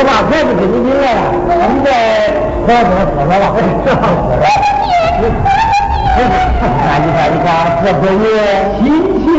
[0.00, 1.20] 我把孩子给你领来了，
[1.68, 1.92] 你再
[2.64, 3.44] 好好说说吧，
[6.80, 7.46] 看你看你看，
[7.84, 8.26] 这不也
[8.80, 9.36] 新奇听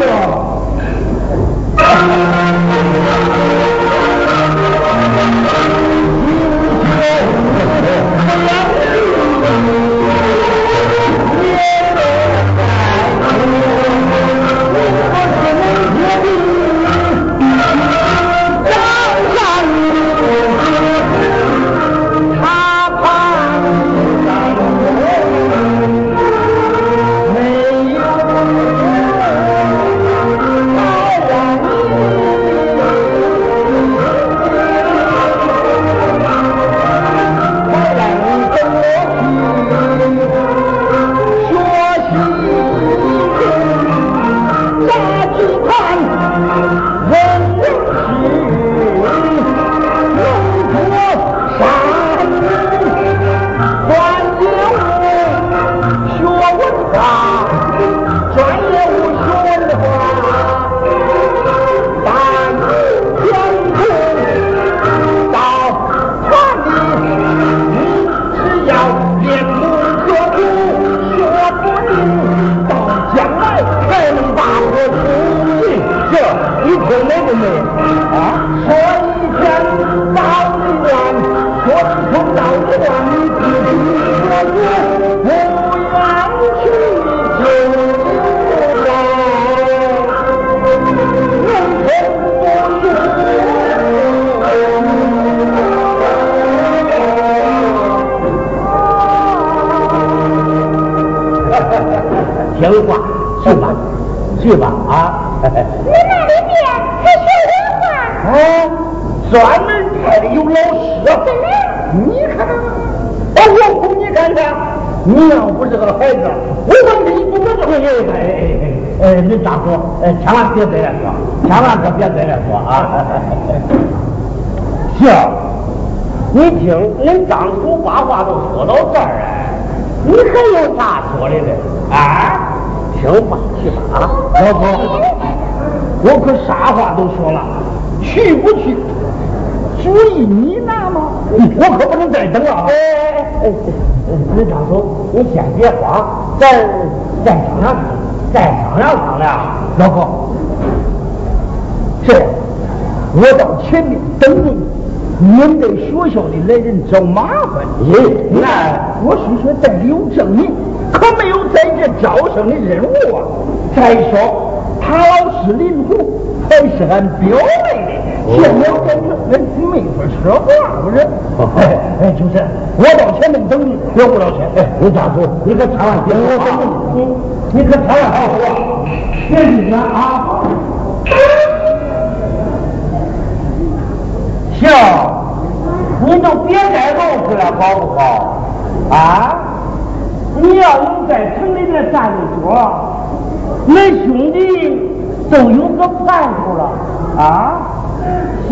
[120.53, 121.12] 别再来说，
[121.48, 122.71] 千万可别再来说啊！
[125.00, 125.09] 行，
[126.33, 126.68] 你听，
[127.03, 129.50] 人张叔把话都说到这儿哎，
[130.06, 131.51] 你还有啥说的呢？
[131.92, 131.98] 啊？
[133.00, 133.95] 听话去吧啊，
[134.36, 134.62] 老婆，
[136.03, 137.42] 我可啥话都说了，
[138.01, 138.77] 去不去？
[139.83, 141.01] 主意你拿吗？
[141.31, 142.65] 我可不能再等了啊！
[142.68, 142.74] 哎
[143.18, 143.51] 哎哎，
[144.36, 146.06] 李张叔，你先别慌，
[146.39, 146.48] 咱
[147.25, 147.75] 再商量，
[148.31, 149.39] 再商量商量。
[149.77, 150.20] 老婆，
[153.13, 157.66] 我到前面等着你，免得学校里来人找麻烦。
[158.31, 158.48] 那
[159.04, 160.52] 我虽说带有证明。
[160.94, 163.24] 可没有在这招生的任务啊！
[163.74, 166.19] 再说，他老师林虎
[166.50, 167.80] 还是俺表妹
[168.28, 169.40] 的，见了面俺
[169.72, 171.08] 没法说话，不是？
[171.56, 172.46] 哎哎，就是，
[172.78, 174.50] 我到前面等你，别误了钱。
[174.58, 176.48] 哎，你站住，你可千万别我等
[176.94, 177.00] 你，
[177.54, 178.84] 你可千万好好，
[179.30, 180.40] 别紧张啊！
[184.62, 184.69] 行，
[186.06, 188.02] 你就别再闹出来，好不好？
[188.92, 188.96] 啊？
[190.42, 192.48] 你要能在城里边站得住，
[193.68, 194.40] 恁兄弟
[195.30, 196.62] 都有个盼头了
[197.18, 197.24] 啊！
[198.50, 198.52] 行。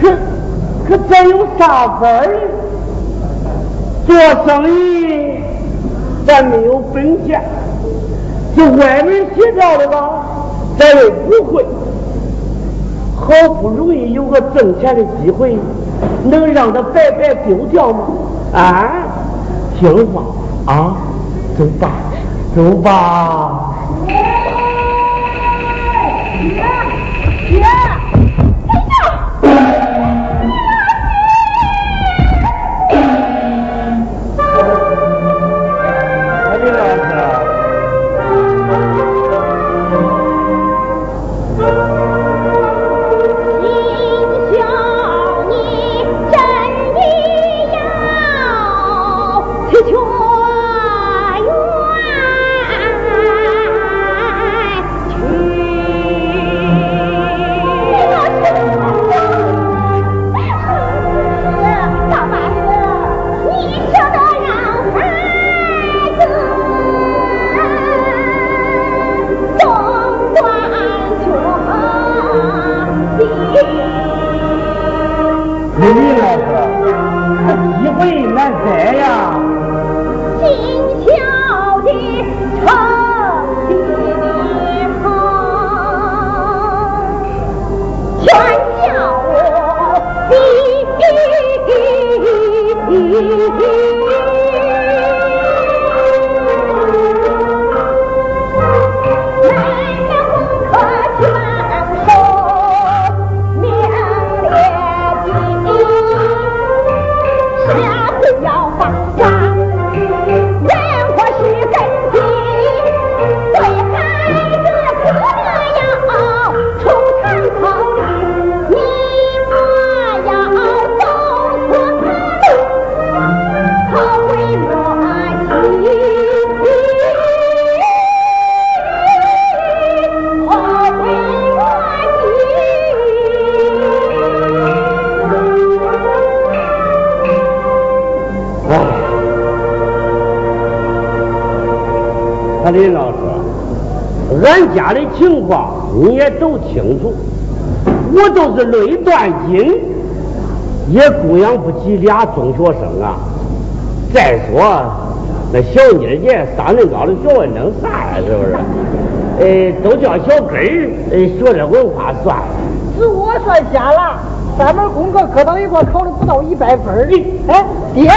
[0.00, 0.10] 可
[0.88, 2.50] 可咱有啥法儿？
[4.06, 5.40] 做生意
[6.26, 7.40] 咱没有本钱，
[8.56, 10.24] 这外面写着的吧，
[10.78, 11.64] 咱又不会。
[13.16, 15.56] 好不容易有个挣钱的机会，
[16.24, 17.98] 能让他白白丢掉吗？
[18.52, 18.90] 啊，
[19.78, 20.22] 听话
[20.66, 20.96] 啊，
[21.56, 21.88] 走吧，
[22.56, 23.74] 走吧。
[142.70, 143.16] 林老师，
[144.44, 147.12] 俺家的情况你也都清楚，
[148.14, 149.80] 我都是累断筋，
[150.90, 153.16] 也供养不起俩中学生啊。
[154.14, 154.84] 再说
[155.52, 158.16] 那小妮儿姐上恁高的学问能啥呀？
[158.16, 158.56] 是不是？
[159.40, 162.44] 哎，都叫小根儿，哎，学点文化算了。
[162.98, 164.18] 是我算瞎了，
[164.56, 167.08] 三门功课搁到一块考的不到一百分儿。
[167.48, 167.64] 哎，
[167.94, 168.10] 爹。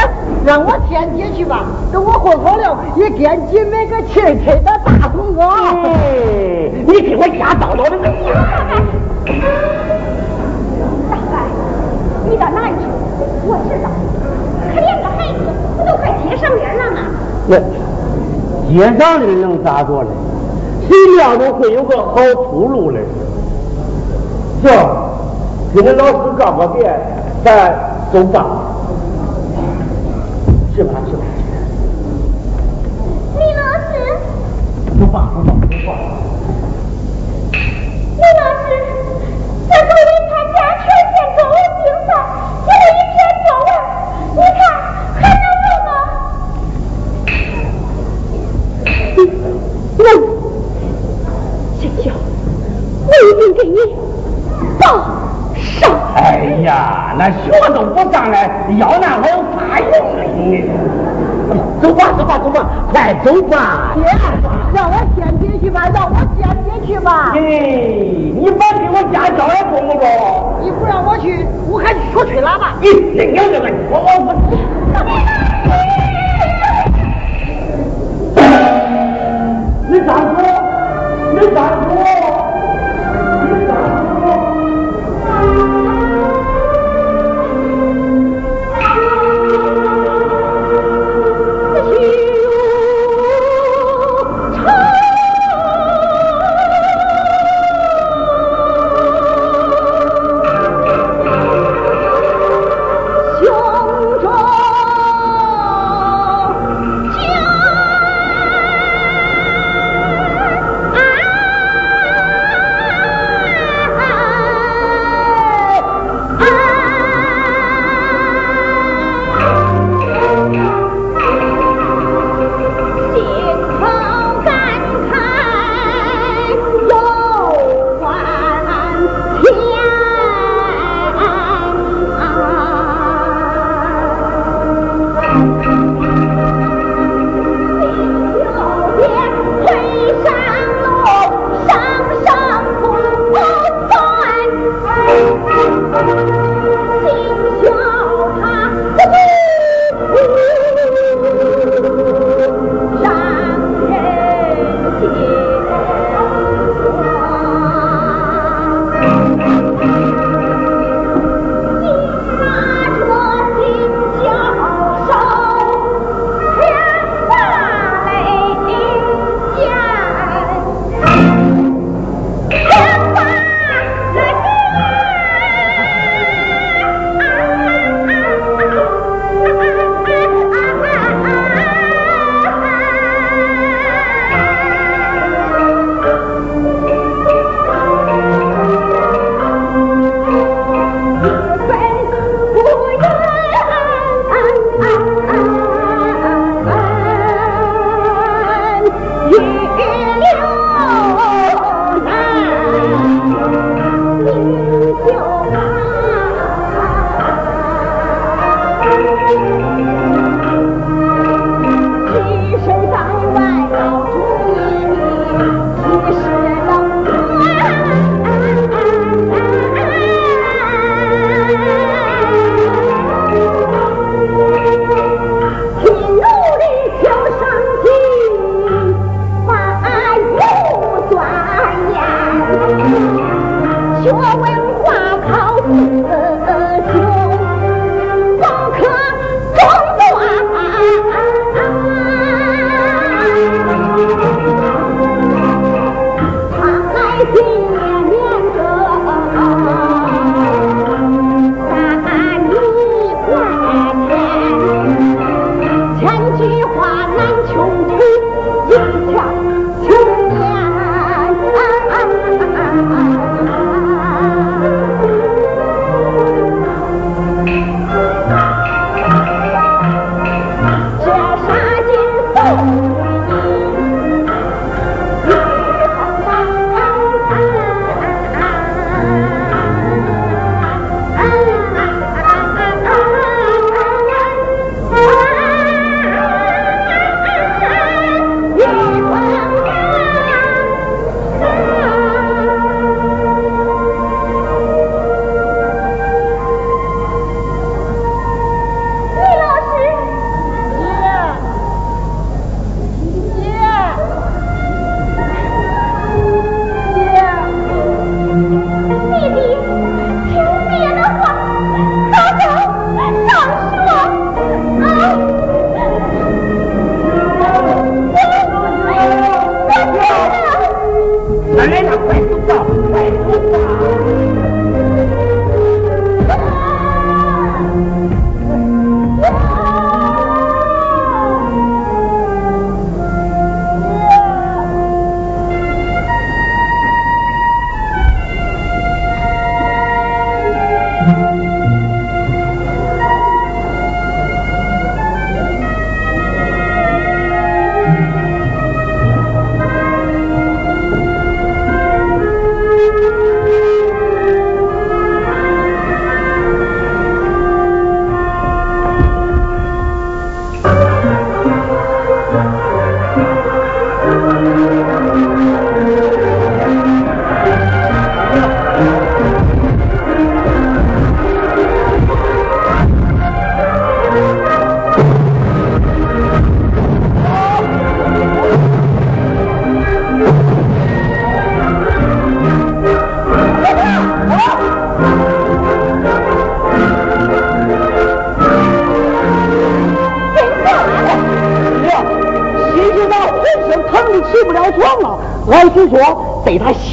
[0.45, 5.39] 让我天天去吧，等我混好了，也给俺姐买个气气的大红子。
[6.85, 8.77] 你给我家叨叨的个大伯，
[12.29, 12.85] 你到哪里去？
[13.47, 13.89] 我知道，
[14.71, 15.39] 可怜个孩子，
[15.77, 16.97] 不都快接上人了吗？
[17.47, 17.57] 那
[18.69, 20.09] 接上人能咋着呢？
[20.87, 22.21] 谁料都会有个好
[22.51, 22.99] 出路嘞。
[24.61, 24.71] 行，
[25.73, 26.99] 给那老师告个别，
[27.43, 27.73] 咱
[28.13, 28.54] 走吧。
[57.17, 59.89] 呀，那学都不上来，要那还有啥用？
[61.81, 63.91] 走吧，走吧，走吧，快走吧！
[63.93, 64.03] 爹，
[64.73, 67.33] 让我先进去吧，让我先进去吧。
[67.35, 70.05] 哎，你别给我家教也够不够？
[70.61, 72.73] 你不让我去，我还说吹喇叭。
[72.81, 75.44] 你你娘的，我我我。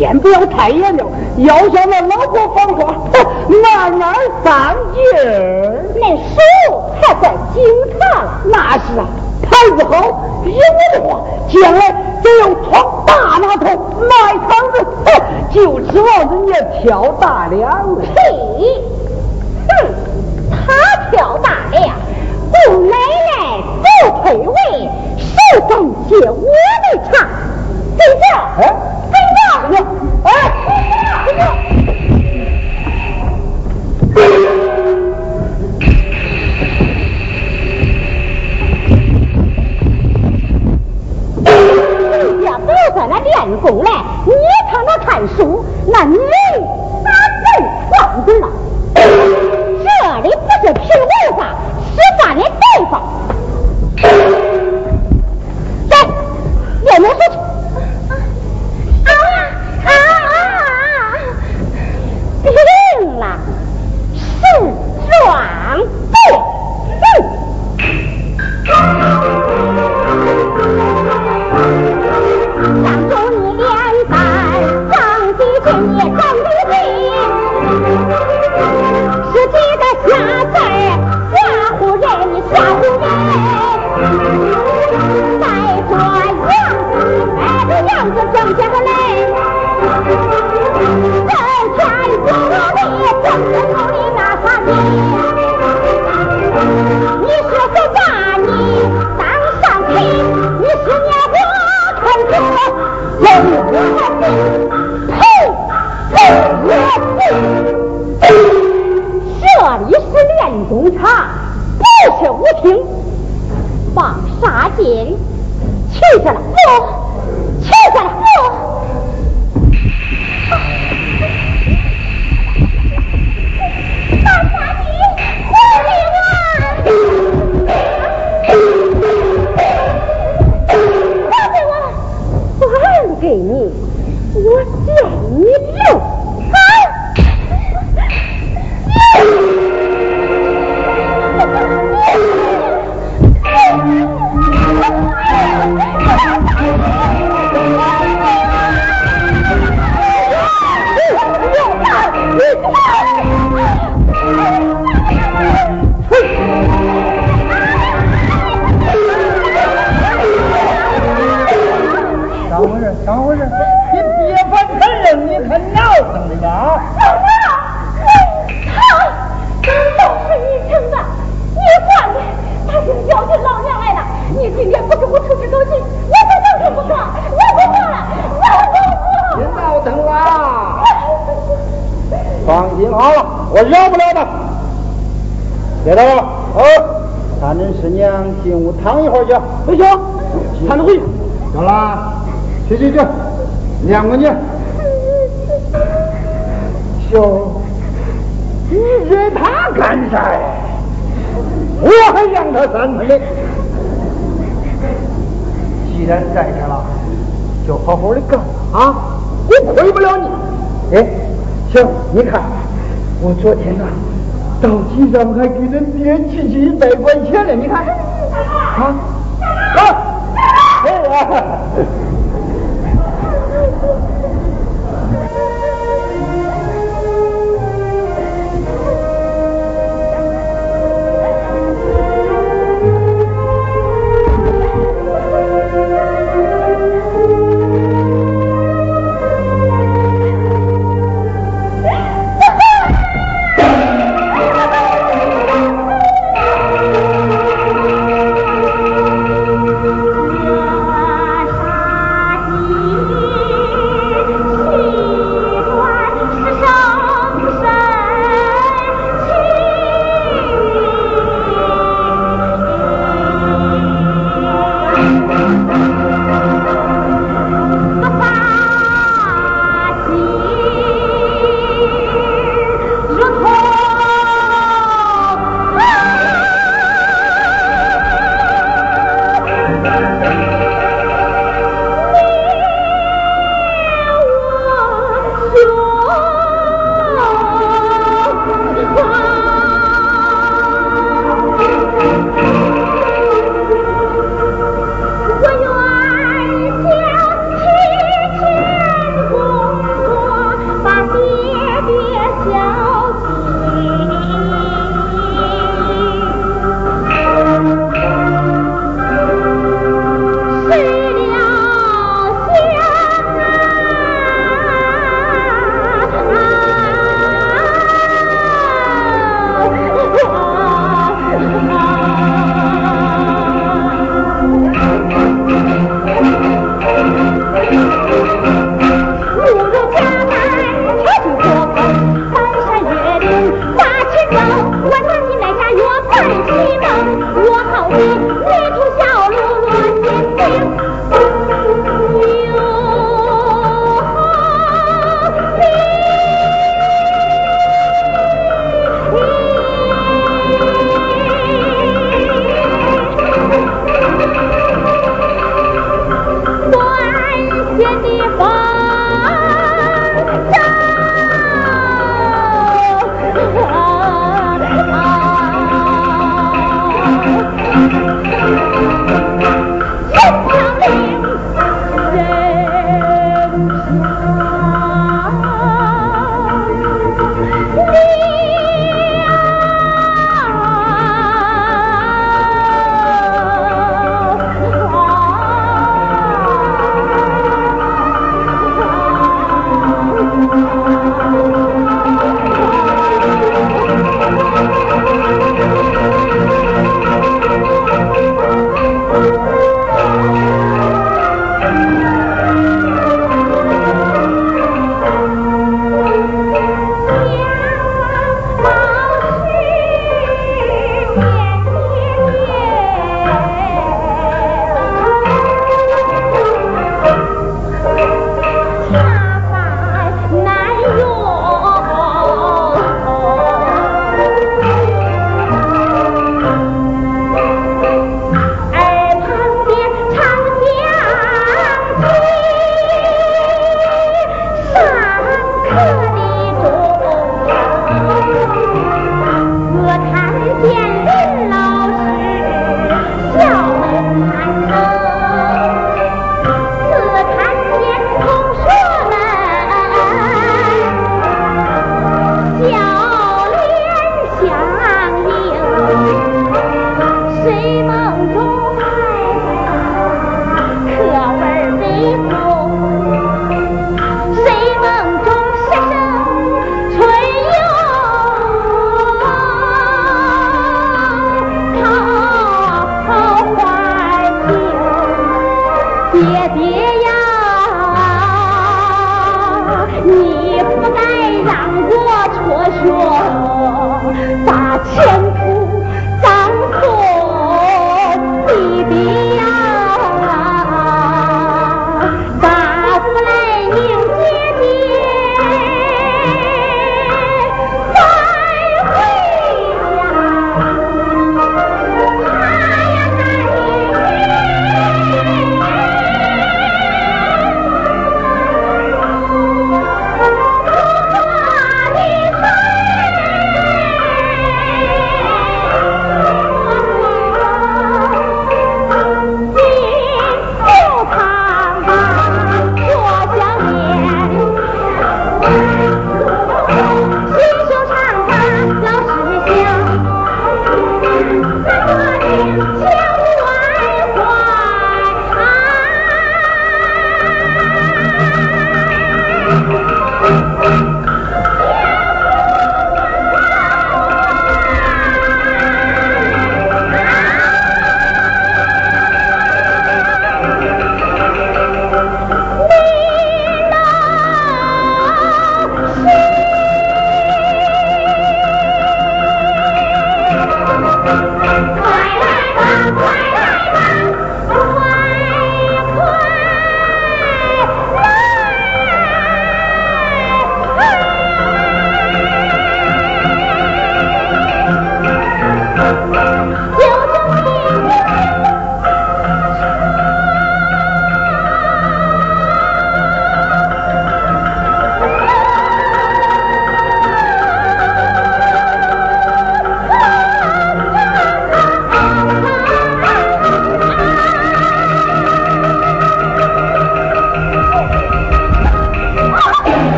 [0.00, 1.04] 先不要太严了，
[1.36, 2.94] 要想那老婆防抓，
[3.62, 5.84] 慢慢上劲儿。
[5.94, 7.62] 那手还在警
[7.98, 8.40] 察了。
[8.46, 9.04] 那是啊，
[9.42, 10.00] 牌子好，
[10.46, 11.20] 有我的话，
[11.52, 13.66] 将来就要闯大码头，
[14.08, 14.74] 卖场子，
[15.52, 17.94] 就指望人家挑大梁。
[18.16, 18.16] 嘿，
[19.68, 19.70] 哼，
[20.50, 21.49] 他挑大
[183.60, 184.26] 我饶不了他。
[185.84, 186.22] 别打了，
[186.54, 186.62] 哦，
[187.40, 188.10] 看恁师娘
[188.42, 189.34] 进屋躺一会儿去。
[189.66, 189.84] 不行，
[190.66, 191.02] 看着回去。
[191.52, 192.12] 行了，
[192.68, 192.98] 去去去，
[193.86, 194.34] 两个呢。
[197.10, 197.60] 秀，
[198.70, 198.78] 你
[199.10, 200.40] 惹他干啥呀？
[201.82, 203.20] 我还让他三分嘞。
[205.92, 206.82] 既然在这了，
[207.66, 208.40] 就好好的干
[208.72, 208.94] 啊！
[209.48, 210.96] 我亏不了你。
[210.96, 211.06] 哎，
[211.72, 212.42] 行，你看，
[213.22, 213.84] 我昨天呐，
[214.62, 217.84] 到机场还给人爹寄去一百块钱呢，你看。
[217.86, 218.94] 啊
[219.76, 219.80] 啊！
[220.84, 221.58] 哎呀！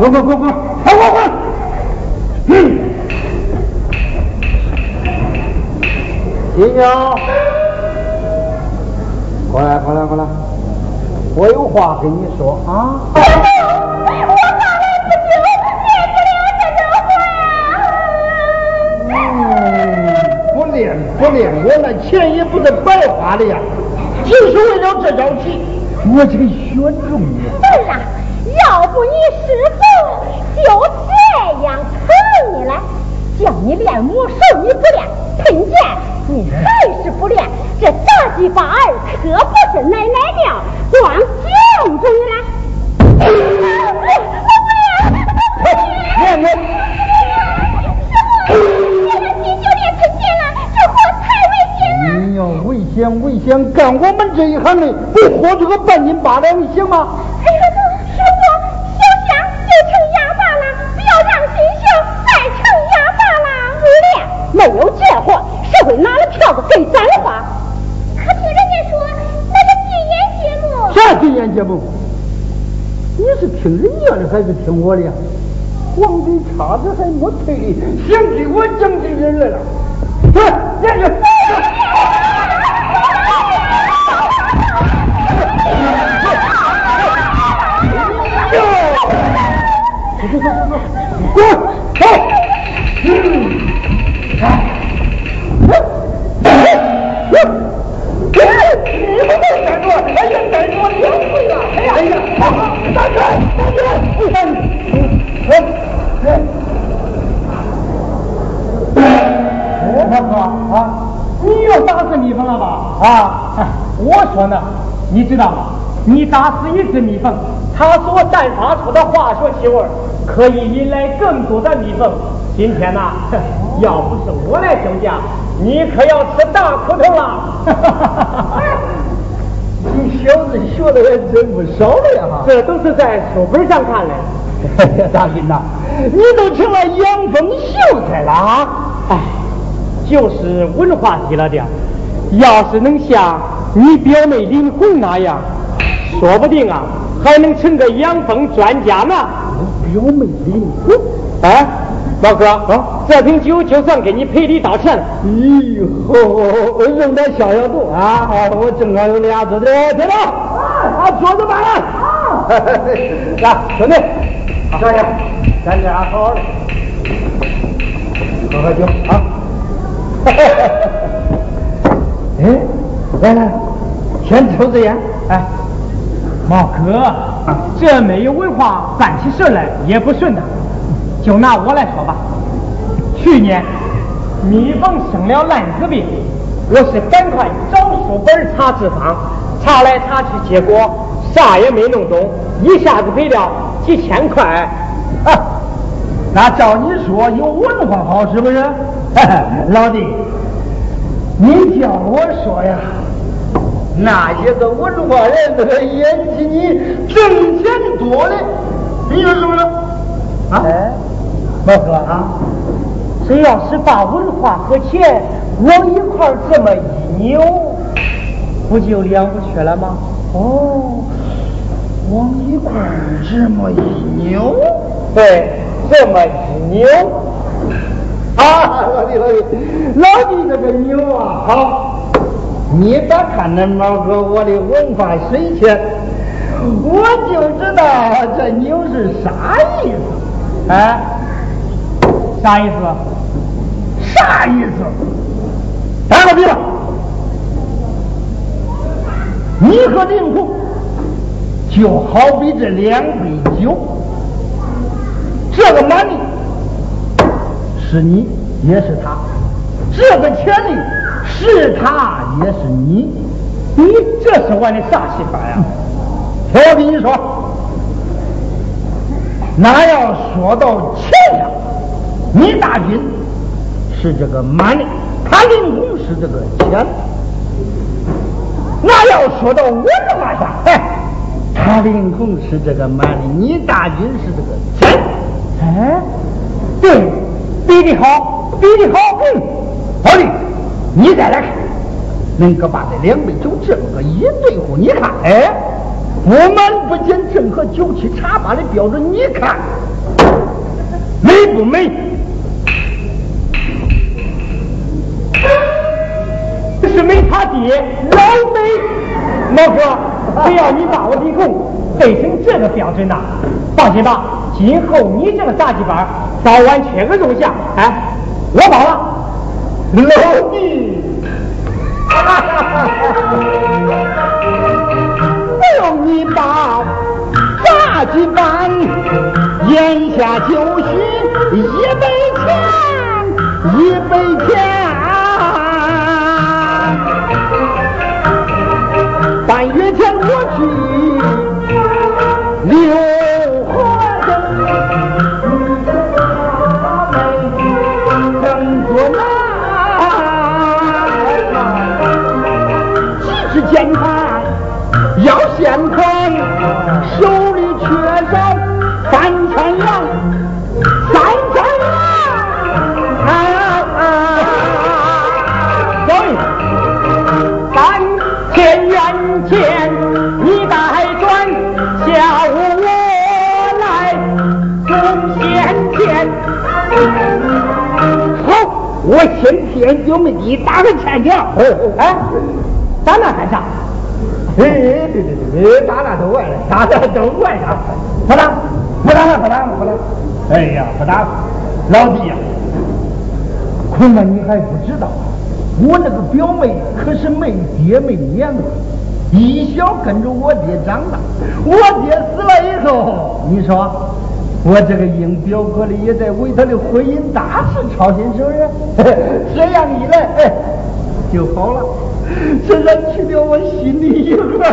[0.00, 0.50] 滚滚滚滚
[0.82, 1.30] 快滚滚
[2.46, 2.78] 嗯
[6.56, 7.14] 金娘
[9.52, 10.24] 过来过来过来
[11.36, 12.96] 我有话跟你说啊
[19.10, 20.14] 嗯
[20.54, 23.58] 不练不练我那钱也不是白花的呀
[24.24, 25.60] 就是为了这张棋
[26.10, 26.74] 我才选
[27.10, 28.19] 中你对了
[28.70, 29.80] 要不你师傅
[30.62, 31.10] 就这
[31.64, 32.06] 样疼
[32.54, 32.72] 你了，
[33.42, 35.04] 叫你练武术你不练，
[35.38, 35.74] 喷剑
[36.28, 36.62] 你还
[37.02, 40.04] 是不练，这杂技八儿可不是奶奶
[40.36, 41.26] 料，光教
[41.98, 42.32] 着你了。
[50.72, 51.26] 这活太
[52.64, 53.48] 危险危险！
[53.72, 57.08] 干我们这一行的，不活出个半斤八两行吗？
[57.44, 57.46] 哎
[66.70, 67.26] 拿了票子给咱花？
[68.16, 68.92] 可听人家说
[69.52, 70.64] 那是禁言节目。
[70.94, 71.70] 啥禁言节目？
[73.16, 75.02] 你是听人家的还是听我的？
[75.02, 75.10] 呀？
[75.96, 79.58] 皇帝差子还没退的，想给我讲起人来了。
[80.34, 80.38] 来，
[80.80, 81.02] 念去。
[90.20, 90.72] 走走走走，
[91.34, 91.38] 滚！
[91.98, 92.02] 走。
[93.04, 93.59] 嗯。
[110.44, 110.90] 啊，
[111.42, 112.66] 你又打死蜜蜂了吧？
[113.02, 113.66] 啊！
[113.98, 114.56] 我说呢，
[115.12, 115.56] 你知道吗？
[116.04, 117.32] 你打死一只蜜蜂，
[117.76, 119.82] 它所散发出的化学气味。
[120.26, 122.08] 可以引来更多的蜜蜂。
[122.56, 123.12] 今天呐，
[123.80, 125.14] 要不是我来救驾，
[125.60, 127.40] 你可要吃大苦头了。
[129.82, 132.22] 你小子学的还真不少了呀！
[132.46, 135.08] 这都是在书本上看的。
[135.12, 135.60] 大斌呐，
[136.12, 138.68] 你都成了养蜂秀才了啊！
[139.10, 139.18] 哎，
[140.10, 141.64] 就是文化低了点
[142.32, 143.40] 要是能像
[143.74, 145.38] 你表妹林红那样，
[146.18, 146.82] 说不定啊，
[147.24, 149.14] 还能成个养蜂专家呢。
[149.92, 151.00] 表妹的，
[151.42, 151.66] 哎，
[152.22, 155.02] 老哥啊，这瓶酒就算给你赔礼道歉了。
[155.24, 156.14] 咦，好，
[156.84, 158.28] 用点消消毒啊！
[158.52, 159.60] 我正好有俩子。
[159.60, 160.14] 的，别动，
[160.98, 161.68] 把桌子搬来。
[163.42, 163.94] 来，兄弟，
[164.80, 165.04] 小爷，
[165.64, 166.40] 咱俩好好的，
[168.52, 169.39] 喝喝酒啊。
[172.42, 172.58] 哎，
[173.20, 173.48] 来来，
[174.28, 174.96] 先抽支烟，
[175.28, 175.40] 哎。
[176.48, 177.14] 毛哥，
[177.78, 180.42] 这没有文化，办起事来也不顺当。
[181.22, 182.16] 就拿我来说吧，
[183.16, 183.62] 去年
[184.50, 186.04] 蜜蜂生了烂子病，
[186.68, 189.14] 我是赶快找书本查治方，
[189.62, 190.90] 查来查去，结果
[191.32, 192.18] 啥也没弄懂，
[192.62, 193.48] 一下子赔了
[193.86, 194.68] 几千块。
[195.24, 195.30] 啊，
[196.34, 198.60] 那照你说有文化好是不是？
[199.70, 200.06] 老弟，
[201.38, 202.78] 你叫我说呀。
[203.96, 206.68] 那些个文化人那个演起你
[207.12, 207.64] 挣钱
[207.98, 208.34] 多的，
[209.10, 209.58] 你说是不是？
[210.50, 210.64] 啊？
[211.66, 212.38] 老哥啊，
[213.26, 215.20] 谁要是把文化和钱
[215.62, 217.42] 往一块这么一扭，
[218.70, 219.98] 不就两不缺了吗？
[220.32, 221.04] 哦，
[222.10, 222.72] 往一块
[223.28, 224.56] 这么一扭，
[225.14, 226.86] 对，这么一扭。
[228.40, 229.34] 啊，老弟老弟，
[229.96, 231.52] 老弟这个牛啊，好。
[232.72, 235.76] 你别看那毛哥我的文化水浅？
[236.84, 237.82] 我就知道
[238.38, 240.72] 这牛是啥意思？
[240.72, 241.00] 哎，
[242.40, 242.74] 啥意思？
[244.14, 244.70] 啥意思？
[246.08, 246.56] 打个比方，
[249.58, 250.48] 你和林红
[251.70, 253.76] 就好比这两杯酒，
[255.52, 256.12] 这个满利
[257.90, 258.24] 是你
[258.62, 259.16] 也是他，
[259.92, 260.78] 这个权利
[261.26, 263.10] 是他也是你，
[263.74, 263.84] 你
[264.22, 265.56] 这是玩的啥戏法呀？
[266.52, 267.12] 我跟你说，
[269.56, 271.50] 那要说到钱上，
[272.32, 273.00] 你大军
[274.00, 274.84] 是这个满的，
[275.28, 276.86] 他林红是这个钱。
[278.82, 279.84] 那要说到文
[280.16, 280.80] 化上，哎，
[281.52, 285.02] 他林红是这个满的，你大军是这个钱。
[285.60, 286.00] 哎，
[286.80, 287.12] 对，
[287.70, 288.98] 比的好，比的好。
[289.22, 289.40] 嗯，
[290.02, 290.24] 好的，
[290.92, 291.50] 你再来看，
[292.36, 295.54] 能够把这两杯酒这么个一对付，你看，哎，
[296.24, 299.56] 不满不减，正合酒七茶八的标准，你看
[301.22, 301.88] 美不美？
[306.92, 308.18] 是没他爹，老
[308.52, 308.58] 美。
[309.54, 309.80] 毛哥，
[310.44, 311.69] 只要你把我的工
[312.00, 313.16] 背成这个标准呐，
[313.76, 314.22] 放心吧，
[314.56, 316.08] 今后你这个杂技班
[316.42, 317.92] 早晚缺个肉下，哎，
[318.54, 318.98] 我包了。
[319.92, 320.00] 老
[320.50, 321.04] 弟，
[325.58, 326.82] 不用你包
[327.64, 327.68] 杂
[328.14, 328.70] 技班
[329.68, 330.84] 眼下就是
[331.52, 331.60] 一
[332.00, 332.02] 杯
[332.40, 332.42] 钱，
[333.76, 333.78] 一
[334.08, 334.10] 杯
[334.46, 334.48] 钱。
[379.80, 381.34] 先骗九妹你打个欠条。
[381.96, 382.14] 哎，
[383.02, 383.62] 打那干啥？
[384.58, 384.62] 哎，
[385.12, 387.74] 对对对对，打那都怪了，咱那都怪他。
[388.28, 388.50] 不打，
[389.02, 389.98] 不打了，不打了，不打了。
[390.50, 391.28] 哎呀，不打了，
[391.88, 392.34] 老弟呀、
[393.96, 395.08] 恐怕你还不知道，
[395.82, 398.62] 我那个表妹可是没爹没娘的，
[399.32, 401.18] 一小跟着我爹长大。
[401.64, 401.72] 我
[402.04, 404.09] 爹死了以后，你说
[404.62, 408.68] 我这个应表哥的也在为他的婚姻大事操心，是不是？
[409.54, 410.52] 这样一来，哎，
[411.32, 411.82] 就好了。
[412.68, 414.72] 这让去掉我心里一块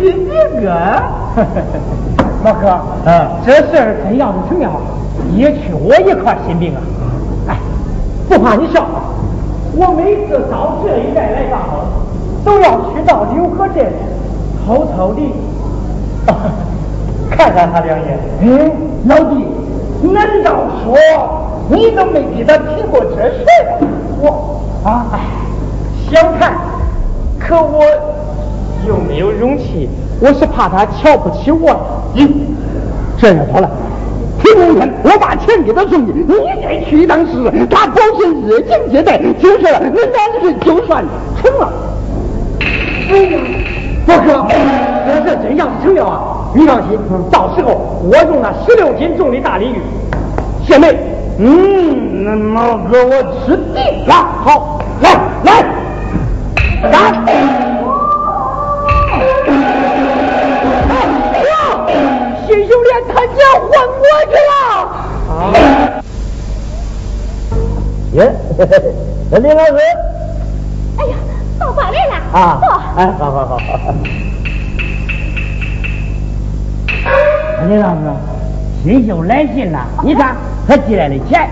[0.00, 1.36] 心病啊！
[2.42, 4.70] 老哥，啊这事儿真要是成了，
[5.36, 6.80] 也去我一块心病啊！
[7.48, 7.58] 哎，
[8.28, 9.12] 不怕你笑话，
[9.76, 11.78] 我每次到这一带来办婚，
[12.44, 13.86] 都要去到柳河镇，
[14.66, 15.20] 偷偷的
[17.30, 18.18] 看看他两眼。
[18.42, 18.70] 嗯，
[19.06, 19.44] 老弟，
[20.12, 20.96] 难道说
[21.68, 23.86] 你都没给他提过这事儿？
[24.20, 25.20] 我啊，哎，
[26.10, 26.52] 想看，
[27.38, 27.84] 可我
[28.86, 29.88] 又没有勇气，
[30.20, 31.76] 我是怕他瞧不起我呀。
[32.14, 32.28] 咦，
[33.18, 33.68] 这样好了，
[34.42, 41.04] 听明天我把钱给他送去，你再去一趟试试，他保证热情接待，就是了，那两事就算
[41.42, 41.72] 成了。
[43.10, 43.38] 哎呀，
[44.06, 44.46] 大哥，
[45.06, 46.98] 这这真要是成了啊，你放心，
[47.30, 49.80] 到时候我用那十六斤重的大鲤鱼，
[50.66, 50.96] 谢妹，
[51.38, 53.12] 嗯，那毛哥我
[53.44, 54.14] 吃定了。
[54.42, 55.10] 好，来
[55.44, 55.62] 来，
[56.90, 56.98] 来。
[60.88, 60.92] 哎
[61.42, 61.48] 呦，
[62.46, 64.52] 新秀莲他娘混过去了。
[65.28, 65.34] 啊，
[68.14, 68.18] 耶，
[69.30, 69.72] 那李老师
[70.98, 71.14] 哎呀，
[71.58, 72.66] 到饭来了，啊坐。，
[72.96, 73.58] 哎，好好好。
[77.64, 78.00] 李老师，
[78.84, 80.36] 新秀来信了，你看
[80.68, 81.48] 他寄来的钱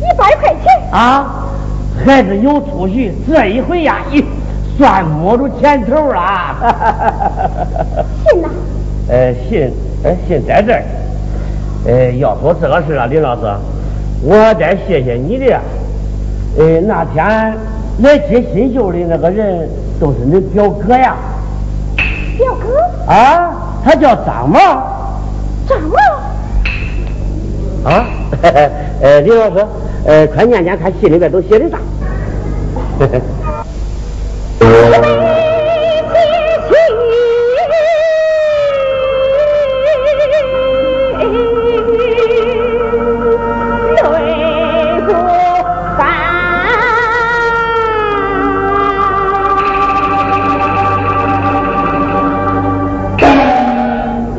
[0.00, 1.44] 一百块钱，啊，
[2.06, 4.24] 孩子有出息，这一回呀，一
[4.78, 6.54] 算摸着前头了。
[8.24, 8.48] 信呢，
[9.10, 9.70] 呃，信，
[10.04, 10.82] 呃，信在这儿。
[11.84, 13.42] 呃，要说这个事啊，林老师，
[14.22, 15.60] 我得谢谢你的呀。
[16.56, 17.54] 呃，那天
[18.02, 19.68] 来接新秀的那个人
[20.00, 21.16] 都是你表哥呀，
[22.36, 24.58] 表哥，啊，他叫张毛
[25.66, 25.96] 张毛，
[27.90, 28.04] 啊。
[29.00, 29.66] 呃，李老师，
[30.04, 31.78] 呃，快念念看戏里边都写的啥？
[33.00, 33.08] 泪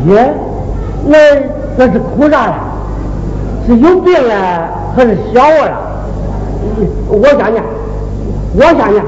[0.10, 0.34] 姐，
[1.06, 1.18] 那
[1.78, 2.54] 那是哭啥呀？
[3.68, 5.78] 是有病了，还是想我了？
[7.08, 7.64] 我想想，
[8.56, 9.06] 我想想。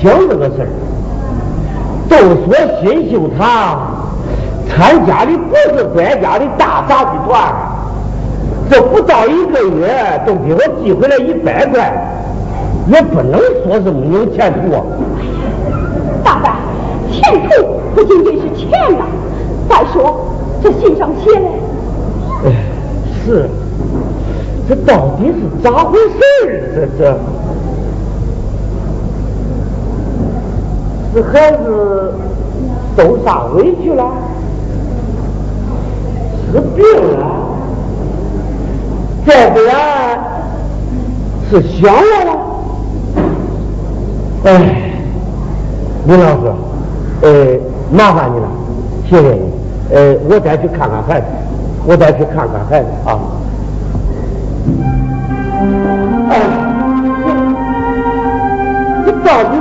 [0.00, 0.68] 想这个事儿，
[2.08, 3.80] 都说新秀堂
[4.68, 7.52] 参加的不是国家的大杂技团，
[8.70, 11.92] 这不到一个月都给我寄回来一百块，
[12.88, 14.82] 也不能说是没有前途啊！
[16.24, 16.50] 大伯，
[17.12, 17.48] 前途
[17.94, 19.04] 不仅仅是钱呐，
[19.68, 20.20] 再说
[20.62, 21.46] 这信上写的，
[22.44, 22.52] 哎，
[23.24, 23.48] 是，
[24.68, 27.04] 这到底是咋回事这？
[27.04, 27.18] 这
[31.14, 31.22] 这。
[31.22, 32.14] 孩子
[32.96, 34.04] 受啥委屈了？
[36.52, 36.84] 是病
[37.18, 37.26] 了？
[39.26, 40.18] 再不然，
[41.48, 42.32] 是想我了？
[44.44, 44.92] 哎，
[46.06, 46.52] 李老师，
[47.22, 47.28] 呃，
[47.92, 48.48] 麻烦你了，
[49.08, 49.42] 谢谢你。
[49.94, 51.26] 呃，我再去看看孩子，
[51.86, 53.18] 我再去看看孩子啊。
[56.30, 56.40] 哎，
[59.04, 59.59] 这这到底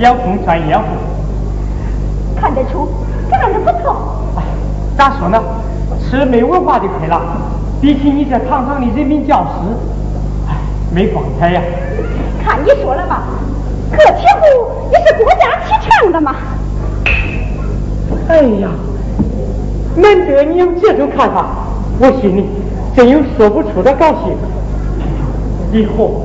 [0.00, 0.88] 眼红转眼红，
[2.40, 2.88] 看得出
[3.30, 4.16] 干得不错。
[4.36, 4.42] 哎，
[4.96, 5.38] 咋说呢？
[6.00, 7.20] 吃没文化的亏了。
[7.82, 9.52] 比起你这堂堂的人民教师，
[10.48, 10.56] 哎，
[10.90, 11.60] 没光彩呀。
[12.42, 13.24] 看你说了吧，
[13.90, 16.34] 个体户也是国家提倡的嘛。
[18.28, 18.70] 哎呀，
[19.96, 21.46] 难得你有这种看法，
[21.98, 22.46] 我心里
[22.96, 24.34] 真有说不出的高兴。
[25.78, 26.22] 以后。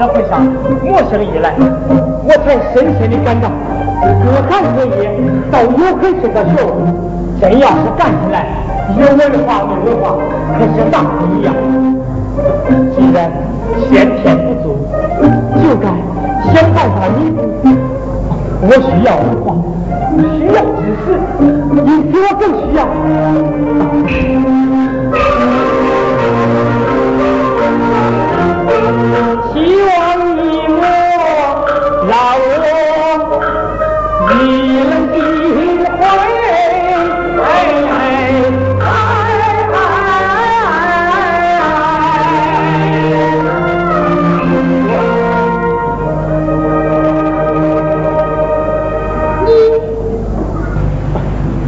[0.00, 0.40] 社会上
[0.82, 1.52] 陌生以来，
[2.24, 3.50] 我才深深的感到，
[4.48, 5.12] 各行各业
[5.52, 6.72] 都有很深的学问。
[7.38, 8.46] 真要是干起来，
[8.96, 10.16] 有文化没文化
[10.58, 11.52] 可是大不一样。
[12.96, 13.30] 既然
[13.90, 13.92] 先
[14.22, 14.64] 天不足，
[15.62, 15.84] 就该
[16.54, 17.38] 想办法弥补。
[18.62, 19.52] 我需要文化，
[20.38, 21.06] 需要知识，
[21.74, 21.78] 你
[22.10, 22.80] 比我更需要。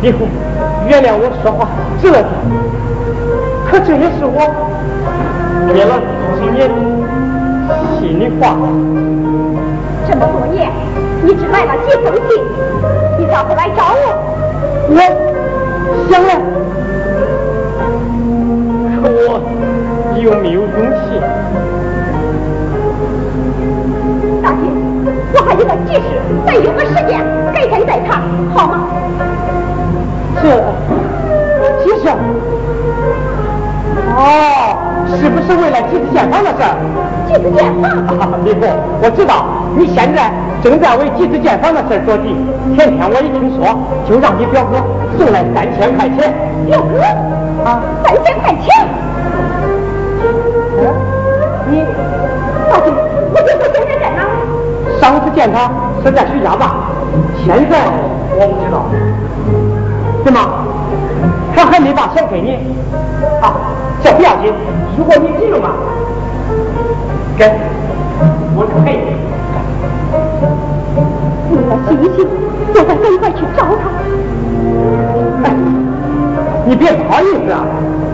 [0.03, 0.26] 以后，
[0.88, 1.68] 原谅我说话
[2.03, 2.18] 这个，
[3.70, 4.50] 可这也是我
[5.72, 5.94] 憋了
[6.34, 6.68] 几年
[7.94, 8.59] 心里话。
[10.09, 10.68] 这么多年，
[11.22, 12.42] 你只来了几封信，
[13.16, 14.05] 你咋不来找我？
[14.90, 14.98] 我
[16.11, 16.34] 想来，
[18.98, 19.38] 可我
[20.20, 21.22] 有没有勇气？
[24.42, 24.66] 大姐，
[25.32, 26.03] 我还有个急事，
[26.44, 27.24] 再有个时间，
[27.55, 28.20] 改天再谈，
[28.53, 28.91] 好吗？
[30.40, 30.44] 这，
[31.82, 32.08] 其实？
[34.14, 34.76] 哦，
[35.08, 36.60] 是不是为了集资建房的事？
[37.28, 37.90] 集资建房？
[38.44, 38.60] 李虎，
[39.02, 40.30] 我知道你现在
[40.62, 42.36] 正在为集资建房的事着急。
[42.76, 43.74] 前天我一听说，
[44.08, 44.76] 就让你表哥
[45.18, 46.32] 送来三千块钱。
[46.66, 47.00] 表哥？
[47.64, 48.86] 啊，三千块钱？
[51.70, 51.84] 你，
[52.70, 52.90] 大姐，
[53.32, 54.20] 我表哥现在在哪？
[55.00, 55.70] 上次见他
[56.04, 56.74] 是在徐家坝，
[57.44, 57.78] 现在
[58.36, 58.76] 我不知道。
[60.24, 60.38] 怎么？
[61.54, 62.56] 他还没把钱给你？
[63.40, 63.54] 啊，
[64.02, 64.52] 这不要紧。
[64.96, 65.70] 如果你急了嘛，
[67.36, 67.50] 给，
[68.54, 69.08] 我赔你。
[71.50, 72.26] 你要急一急，
[72.74, 73.82] 我再赶快去找他。
[75.44, 75.46] 哎，
[76.66, 77.64] 你别不好意思啊！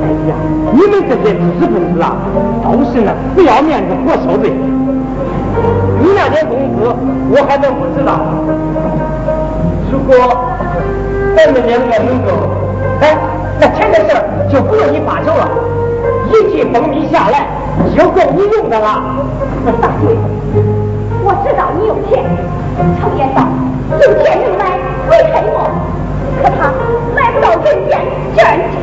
[0.03, 0.35] 哎呀，
[0.73, 2.17] 你们这些知识分子啊，
[2.65, 4.53] 都是那死要面子活受罪。
[6.01, 6.95] 你那点工资，
[7.31, 8.21] 我还能不知道？
[9.91, 10.15] 如果……
[11.37, 12.33] 咱们两个能够，
[13.01, 13.17] 哎，
[13.61, 15.49] 那钱的事儿就不用你发愁了，
[16.27, 17.47] 一季蜂蜜下来
[17.97, 19.17] 就够你用的了。
[19.81, 20.09] 大姐，
[21.23, 22.25] 我知道你有钱，
[23.01, 23.47] 常言道，
[24.01, 24.77] 有钱能买
[25.07, 25.71] 鬼推磨，
[26.43, 26.73] 可他
[27.15, 27.99] 买不到人间
[28.35, 28.43] 挣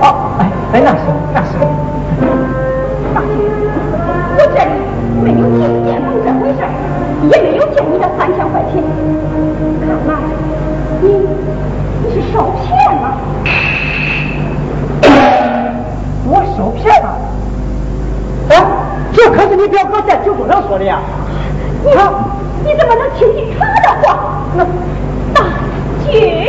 [0.00, 0.04] 哦，
[0.38, 0.40] 哎
[0.72, 1.04] 哎，那是
[1.34, 1.52] 那是。
[3.12, 3.28] 大姐，
[4.36, 4.72] 我这里
[5.22, 6.60] 没有金建房这回事
[7.30, 8.82] 也没有借你的三千块钱，
[10.06, 10.49] 看来。
[11.00, 11.08] 你
[12.02, 13.04] 你是受骗了？
[16.24, 17.08] 我受骗了？
[18.50, 18.52] 哎，
[19.12, 20.98] 这可是你表哥在酒桌上说的呀！
[21.84, 21.90] 你
[22.64, 24.08] 你怎么能听信他的话？
[24.56, 24.64] 那
[25.32, 25.40] 大
[26.04, 26.39] 姐，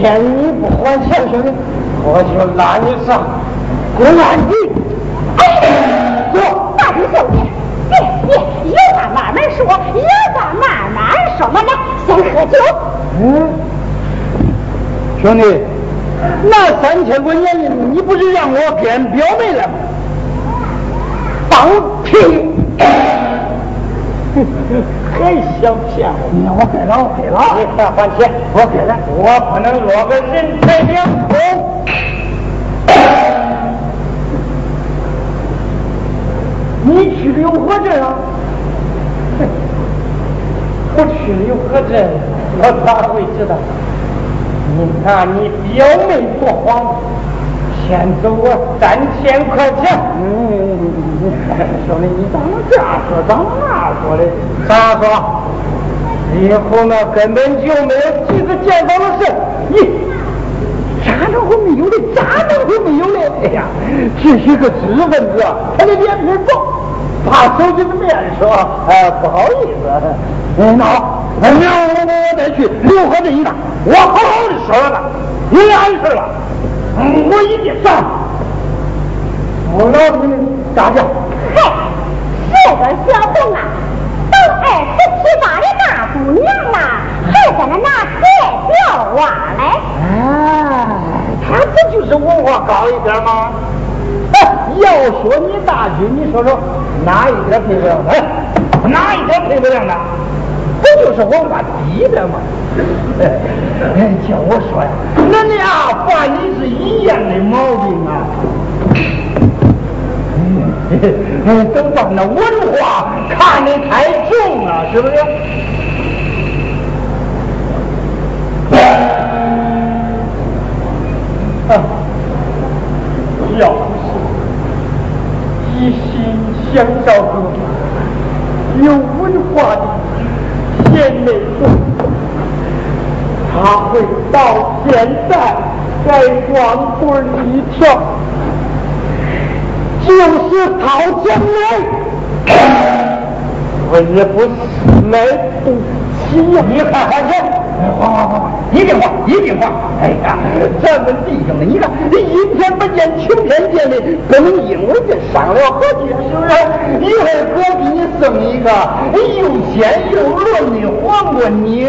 [0.00, 1.52] 欠你不还钱，兄弟，
[2.02, 3.22] 我就拉你上
[3.98, 4.50] 公安局。
[5.36, 6.40] 哎，坐，
[6.78, 7.36] 大惊小怪，
[7.90, 7.92] 别
[8.26, 8.34] 别，
[8.64, 10.00] 有话慢慢说，有
[10.32, 10.98] 话慢慢
[11.36, 11.70] 说，嘛点，
[12.06, 12.56] 先喝酒。
[13.20, 13.22] 嗯，
[15.20, 15.42] 兄弟，
[16.48, 19.74] 那三千块钱，你不是让我变表妹了吗？
[21.50, 21.68] 放
[22.04, 22.49] 屁！
[24.32, 26.14] 还想骗我？
[26.32, 27.36] 你我给了，我给了。
[27.58, 28.30] 你快还钱！
[28.52, 28.94] 我给了。
[29.16, 30.94] 我不能落个人财两
[31.28, 31.34] 空。
[36.82, 38.14] 你去的又何镇啊？
[40.96, 41.92] 我去了又何镇？
[42.58, 43.52] 我咋会知道？
[44.76, 46.94] 你看你表妹做黄，
[47.86, 48.44] 骗走我
[48.80, 49.82] 三千块钱。
[50.22, 50.59] 嗯。
[51.86, 54.22] 兄弟你咋能这样说咋能那样说呢
[54.68, 55.02] 咋说
[56.40, 59.32] 以后呢根本就没有几个见到的事。
[59.68, 59.74] 你
[61.04, 61.96] 咋能会没有的？
[62.14, 63.18] 咋能会没有的？
[63.42, 63.64] 哎呀
[64.22, 65.44] 这是个知识分子
[65.76, 66.48] 他的脸皮薄
[67.28, 68.08] 怕手机的面
[68.38, 68.48] 说
[68.88, 69.90] 哎不好意思。
[70.58, 73.54] 嗯那好那明儿我我我再去六合镇一趟
[73.84, 75.00] 我好好的说了他
[75.50, 76.28] 你俩事了。
[76.98, 78.04] 嗯我一定上
[79.72, 80.34] 我老诉你
[80.74, 81.02] 大的？
[81.54, 81.60] 嘿，
[82.52, 83.58] 这个小红啊，
[84.30, 84.64] 都二
[84.96, 86.76] 十七八的大姑娘了，
[87.32, 87.88] 还在那拿
[88.20, 88.24] 这
[88.68, 88.76] 吊
[89.14, 89.20] 挖
[89.58, 89.62] 嘞？
[90.00, 91.00] 啊，
[91.42, 93.50] 他不就是文化高一点吗？
[94.32, 94.36] 哎，
[94.78, 94.84] 要
[95.22, 96.58] 说你大军，你说说
[97.04, 98.88] 哪一点配不上他？
[98.88, 99.96] 哪一点配不上他？
[100.80, 102.38] 不就是文化低点吗？
[103.20, 103.22] 哎，
[103.96, 103.98] 哎，
[104.28, 108.10] 叫我说呀，恁俩犯的是一样的毛病啊。
[110.90, 112.36] 你都把那文
[112.72, 115.14] 化看得太重了是不是？
[123.58, 124.08] 要不是
[125.76, 126.10] 一心
[126.72, 126.74] 想
[127.04, 127.32] 找个
[128.80, 129.22] 有文
[129.52, 129.82] 化的
[130.94, 131.28] 贤内
[131.58, 131.60] 助
[133.52, 133.54] 他
[133.90, 134.00] 会
[134.32, 134.36] 到
[134.88, 134.88] 现
[135.28, 135.32] 在
[136.06, 136.08] 在
[136.50, 137.04] 光棍
[137.46, 137.78] 一跳
[140.06, 141.60] 就是讨江来
[143.92, 144.40] 我也不
[145.10, 145.14] 来
[145.64, 145.66] 不
[146.30, 147.32] 及呀你看看这
[147.80, 148.32] 还还还
[148.72, 149.66] 一定花一定花
[150.00, 150.38] 哎呀
[150.82, 156.50] 咱们弟兄们你看你一天不见晴天见的不能因为这伤了和气是不是
[157.00, 158.70] 一会儿哥给你送一个
[159.12, 159.78] 又鲜
[160.12, 161.88] 又嫩的黄瓜泥